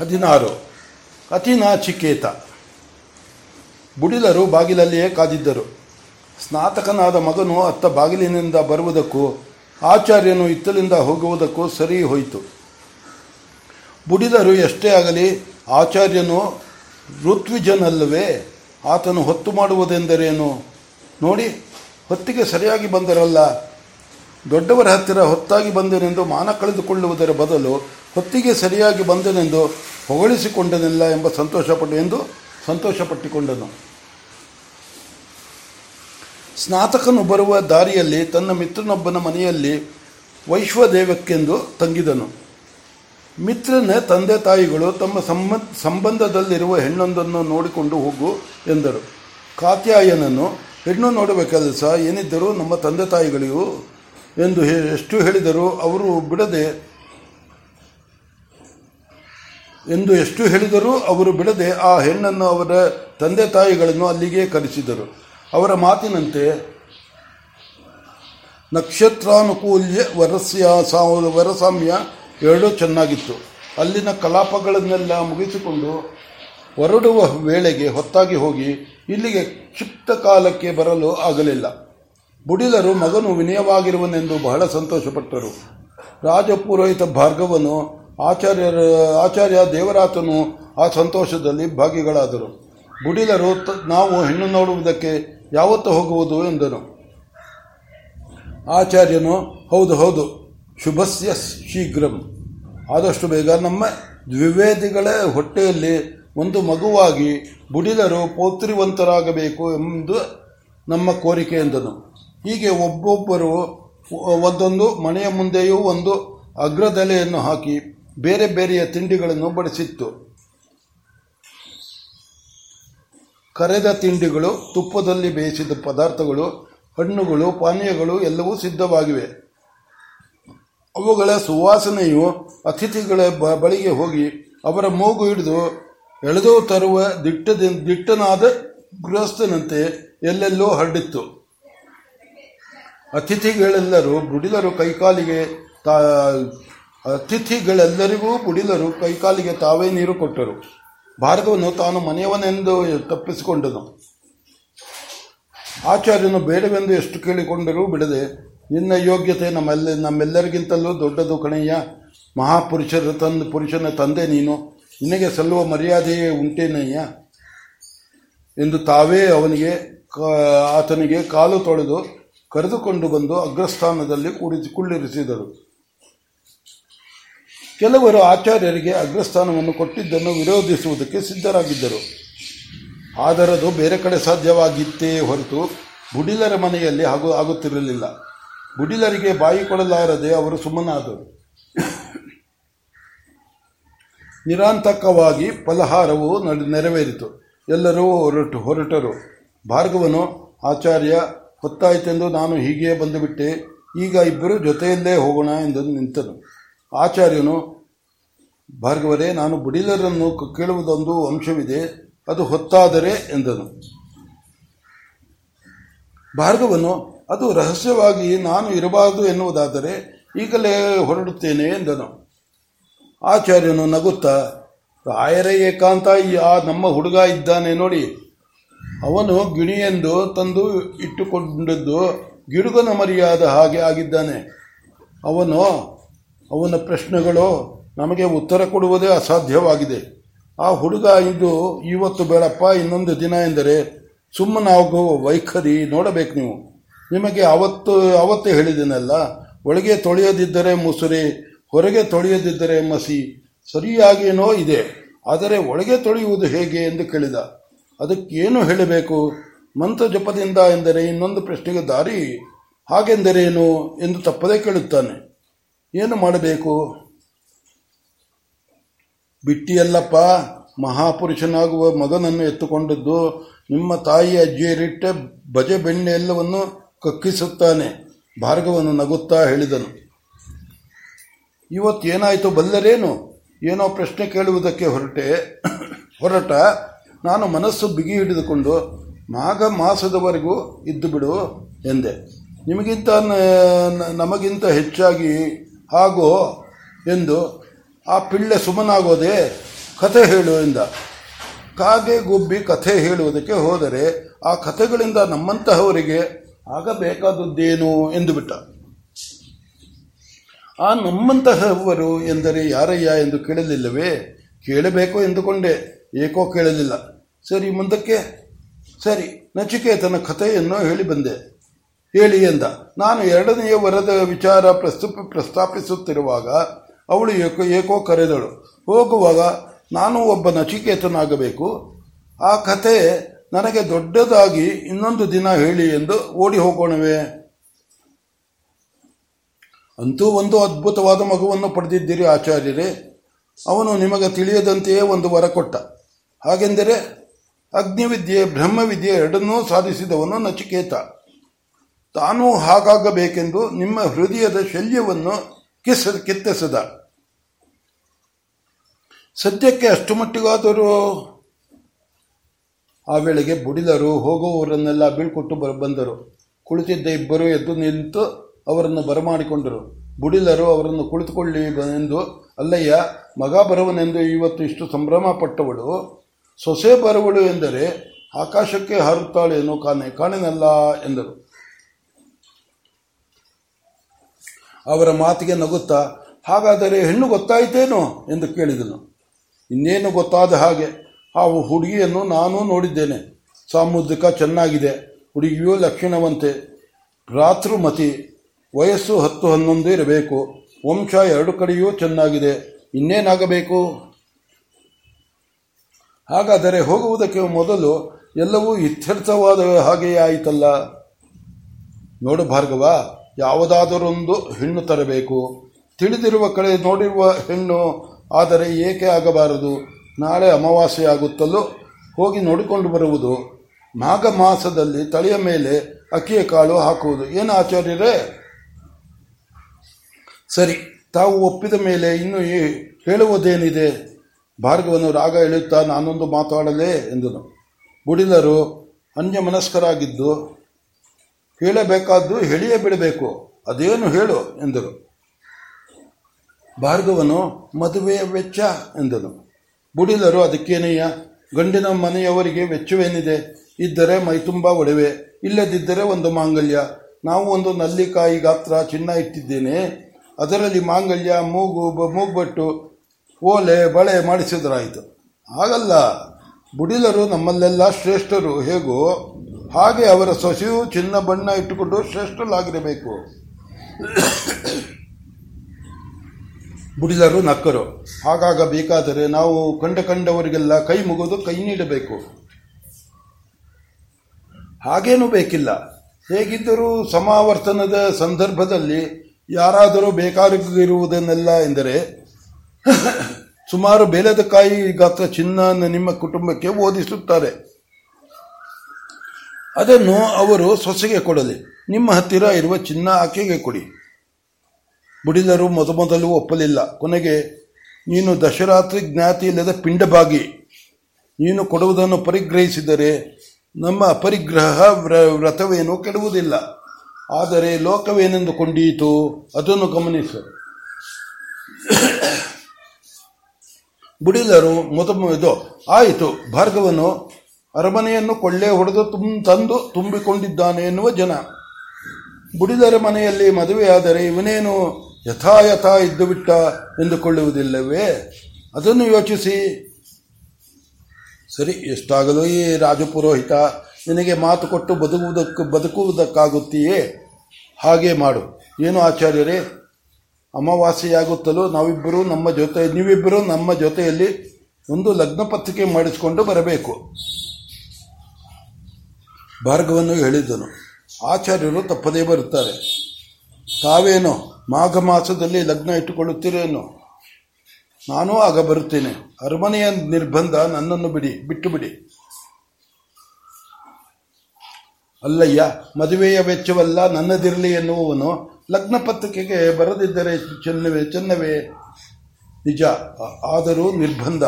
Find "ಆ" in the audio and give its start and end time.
61.70-62.00, 90.80-90.88, 226.42-226.62, 240.58-240.68, 298.08-298.18, 304.46-304.54, 310.80-310.94, 332.42-332.56, 363.08-363.16, 391.36-391.44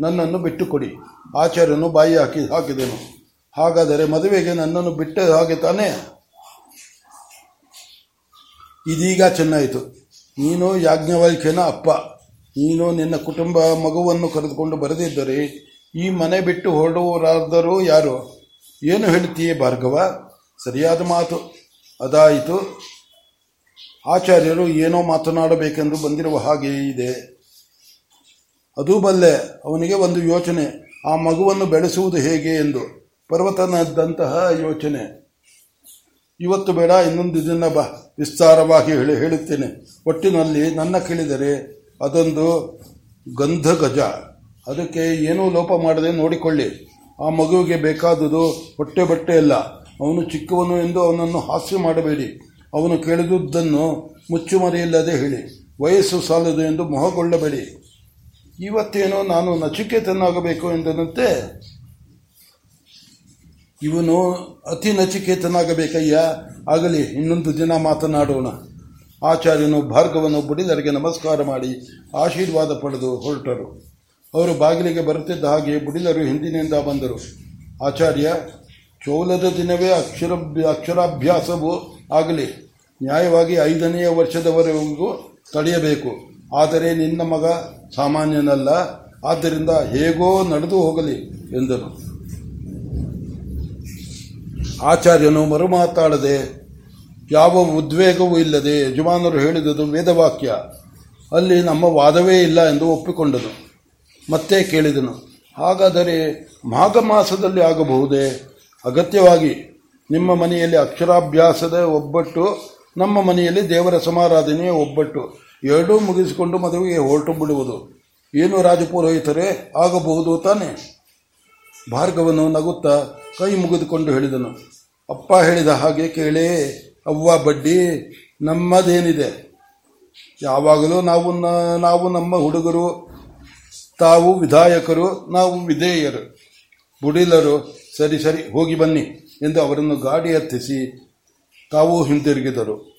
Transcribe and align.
ನನ್ನನ್ನು 0.00 0.38
ಬಿಟ್ಟುಕೊಡಿ. 0.38 0.94
ಆಚಾರ್ಯನು 1.38 1.88
ಬಾಯಿ 1.88 2.16
ಹಾಕಿ 2.16 2.40
ಹಾಕಿದೆನು. 2.40 3.21
ಹಾಗಾದರೆ 3.56 4.04
ಮದುವೆಗೆ 4.04 4.54
ನನ್ನನ್ನು 4.54 4.90
ಬಿಟ್ಟ 4.90 5.18
ಹಾಗೆ 5.18 5.56
ತಾನೇ? 5.56 5.88
ಇದೀಗ 8.92 9.24
ಚೆನ್ನಾಯಿತು. 9.24 9.78
ನೀನು 10.38 10.76
ಯಾಜ್ಞವಲ್ಕ್ಯನ 10.76 11.60
ಅಪ್ಪ. 11.60 11.90
ನೀನು 12.40 12.92
ನಿನ್ನ 12.92 13.16
ಕುಟುಂಬ 13.16 13.58
ಮಗುವನ್ನು 13.58 14.28
ಕರೆದುಕೊಂಡು 14.28 14.76
ಬರೆದಿದ್ದರೆ 14.76 15.44
ಈ 15.94 16.10
ಮನೆ 16.10 16.40
ಬಿಟ್ಟು 16.40 16.70
ಹೊರಡುವರಾದರೂ 16.70 17.80
ಯಾರು? 17.80 18.42
ಏನು 18.84 19.06
ಹೇಳ್ತೀಯೇ 19.08 19.58
ಭಾರ್ಗವ? 19.58 20.22
ಸರಿಯಾದ 20.64 21.02
ಮಾತು. 21.02 21.54
ಅದಾಯಿತು. 22.00 22.80
ಆಚಾರ್ಯರು 24.06 24.68
ಏನೋ 24.68 25.02
ಮಾತನಾಡಬೇಕೆಂದು 25.02 26.02
ಬಂದಿರುವ 26.02 26.38
ಹಾಗೆ 26.38 26.90
ಇದೆ. 26.90 27.12
ಅದೂ 28.78 28.98
ಬಲ್ಲೆ 28.98 29.36
ಅವನಿಗೆ 29.64 29.94
ಒಂದು 29.94 30.22
ಯೋಚನೆ. 30.22 30.92
ಆ 31.12 31.16
ಮಗುವನ್ನು 31.16 31.66
ಬೆಳೆಸುವುದು 31.66 32.16
ಹೇಗೆ 32.16 32.48
ಎಂದು. 32.48 33.01
ಪರ್ವತನದ್ದಂತಹ 33.28 34.48
ಯೋಚನೆ. 34.60 35.22
ಇವತ್ತು 36.40 36.72
ಬೇಡ, 36.72 36.90
ಇನ್ನೊಂದು 36.90 37.42
ದಿನ 37.42 37.68
ಬ, 37.68 37.76
ವಿಸ್ತಾರವಾಗಿ 38.18 38.92
ಹೇಳಿ, 38.92 39.16
ಹೇಳುತ್ತೇನೆ. 39.16 40.00
ಒಟ್ಟಿನಲ್ಲಿ 40.06 40.74
ನನ್ನ 40.74 40.98
ಕೇಳಿದರೆ 40.98 41.82
ಅದೊಂದು 42.02 42.80
ಗಂಧ 43.38 43.66
ಗಜ 43.68 43.98
ಅದಕ್ಕೆ 44.66 45.24
ಏನೂ 45.24 45.50
ಲೋಪ 45.50 45.70
ಮಾಡದೆ 45.82 46.12
ನೋಡಿಕೊಳ್ಳಿ. 46.12 46.88
ಆ 47.20 47.28
ಮಗುವಿಗೆ 47.28 47.76
ಬೇಕಾದುದು 47.76 48.50
ಹೊಟ್ಟೆ 48.50 49.04
ಬಟ್ಟೆ 49.04 49.32
ಅಲ್ಲ. 49.32 49.54
ಅವನು 50.00 50.30
ಚಿಕ್ಕವನು 50.30 50.78
ಎಂದು 50.78 51.00
ಅವನನ್ನು 51.00 51.40
ಹಾಸ್ಯ 51.40 51.76
ಮಾಡಬೇಡಿ. 51.76 52.40
ಅವನು 52.74 52.98
ಕೇಳಿದುದನ್ನು 52.98 54.14
ಮುಚ್ಚುಮರೆಯಿಲ್ಲದೆ 54.30 55.10
ಹೇಳಿ. 55.10 55.68
ವಯಸ್ಸು 55.82 56.20
ಸಾಲದು 56.20 56.62
ಎಂದು 56.62 56.84
ಮೊಹಗೊಳ್ಳಬೇಡಿ. 56.84 57.82
ಇವತ್ತೇನೋ 58.64 59.22
ನಾನು 59.22 59.56
ನಚಿಕೇತನಾಗಬೇಕು 59.58 60.72
ಎಂದನಂತೆ 60.72 61.28
ಇವನು 63.82 64.32
ಅತಿ 64.70 64.92
ನಚಿಕೇತನಾಗಬೇಕಯ್ಯ. 64.92 66.18
ಆಗಲಿ, 66.72 67.02
ಇನ್ನೊಂದು 67.02 67.56
ದಿನ 67.56 67.76
ಮಾತನಾಡೋಣ. 67.76 68.46
ಆಚಾರ್ಯನು 69.26 69.82
ಭಾರ್ಗವನ್ನು 69.82 70.40
ಬುಡಿದರಿಗೆ 70.40 70.90
ನಮಸ್ಕಾರ 70.90 71.42
ಮಾಡಿ 71.42 71.88
ಆಶೀರ್ವಾದ 72.16 72.78
ಪಡೆದು 72.78 73.16
ಹೊರಟರು. 73.16 73.94
ಅವರು 74.34 74.58
ಬಾಗಿಲಿಗೆ 74.58 75.00
ಬರುತ್ತಿದ್ದ 75.00 75.44
ಹಾಗೆ 75.44 75.84
ಬುಡಿದರು 75.84 76.24
ಹಿಂದಿನಿಂದ 76.24 76.74
ಬಂದರು. 76.74 77.20
ಆಚಾರ್ಯ, 77.84 78.32
ಚೌಲದ 79.06 79.52
ದಿನವೇ 79.56 79.88
ಅಕ್ಷರ, 79.88 80.32
ಅಕ್ಷರಾಭ್ಯಾಸವು 80.68 81.98
ಆಗಲಿ. 82.14 82.72
ನ್ಯಾಯವಾಗಿ 83.02 83.54
ಐದನೆಯ 83.54 84.08
ವರ್ಷದವರೆಗೂ 84.08 85.38
ತಡೆಯಬೇಕು. 85.52 86.10
ಆದರೆ 86.56 86.94
ನಿನ್ನ 86.94 87.22
ಮಗ 87.22 87.46
ಸಾಮಾನ್ಯನಲ್ಲ. 87.96 88.68
ಆದ್ದರಿಂದ 89.26 89.70
ಹೇಗೋ 89.70 90.48
ನಡೆದು 90.48 90.80
ಹೋಗಲಿ 90.80 91.14
ಎಂದನು 91.56 92.11
ಆಚಾರ್ಯನು 94.84 95.42
ಮರುಮಾತಾಡದೆ, 95.46 96.36
ಯಾವ 97.30 97.58
ಉದ್ವೇಗವೂ 97.78 98.36
ಇಲ್ಲದೆ 98.38 98.74
ಯಜಮಾನರು 98.80 99.38
ಹೇಳಿದುದು 99.38 99.84
ವೇದವಾಕ್ಯ. 99.84 100.54
ಅಲ್ಲಿ 101.32 101.62
ನಮ್ಮ 101.62 101.84
ವಾದವೇ 101.84 102.36
ಇಲ್ಲ 102.42 102.60
ಎಂದು 102.68 102.86
ಒಪ್ಪಿಕೊಂಡನು. 102.88 103.52
ಮತ್ತೆ 104.30 104.56
ಕೇಳಿದನು, 104.62 105.12
ಹಾಗಾದರೆ 105.58 106.16
ಮಾಘ 106.64 106.96
ಮಾಸದಲ್ಲಿ 106.96 107.62
ಆಗಬಹುದೇ? 107.62 108.26
ಅಗತ್ಯವಾಗಿ, 108.84 109.52
ನಿಮ್ಮ 110.10 110.34
ಮನೆಯಲ್ಲಿ 110.34 110.76
ಅಕ್ಷರಾಭ್ಯಾಸದ 110.76 111.78
ಒಬ್ಬಟ್ಟು, 111.98 112.44
ನಮ್ಮ 112.96 113.22
ಮನೆಯಲ್ಲಿ 113.22 113.62
ದೇವರ 113.68 113.98
ಸಮಾರಾಧನೆಯ 113.98 114.70
ಒಬ್ಬಟ್ಟು, 114.70 115.22
ಎರಡೂ 115.64 115.94
ಮುಗಿಸಿಕೊಂಡು 115.98 116.58
ಮದುವೆಗೆ 116.58 116.98
ಹೊರಟು 116.98 117.32
ಬಿಡುವುದು. 117.32 117.76
ಏನು 118.34 118.62
ರಾಜಪುರೋಹಿತರೇ, 118.62 119.72
ಆಗಬಹುದು 119.76 120.32
ತಾನೆ? 120.38 120.70
ಭಾರ್ಗವನು 121.90 122.48
ನಗುತ್ತಾ 122.48 123.18
ಕೈ 123.38 123.54
ಮುಗಿದುಕೊಂಡು 123.54 124.12
ಹೇಳಿದನು, 124.12 124.48
ಅಪ್ಪ 125.10 125.32
ಹೇಳಿದ 125.34 125.68
ಹಾಗೆ 125.68 126.08
ಕೇಳೇ, 126.08 126.48
ಅವ್ವ 127.06 127.38
ಬಡ್ಡಿ, 127.44 127.78
ನಮ್ಮದೇನಿದೆ? 128.42 129.58
ಯಾವಾಗಲೂ 130.42 131.00
ನಾವು 131.00 131.40
ನಾವು 131.78 132.08
ನಮ್ಮ 132.08 132.36
ಹುಡುಗರು, 132.36 132.86
ತಾವು 133.98 134.38
ವಿಧಾಯಕರು, 134.38 135.32
ನಾವು 135.32 135.66
ವಿಧೇಯರು. 135.66 136.38
ಬುಡಿಲರು, 137.02 137.74
ಸರಿ 137.96 138.18
ಸರಿ, 138.18 138.52
ಹೋಗಿ 138.52 138.74
ಬನ್ನಿ 138.74 139.00
ಎಂದು 139.42 139.62
ಅವರನ್ನು 139.62 139.96
ಗಾಡಿ 139.96 140.34
ಹತ್ತಿಸಿ 140.34 140.78
ತಾವು 141.70 142.04
ಹಿಂತಿರುಗಿದರು. 142.04 142.91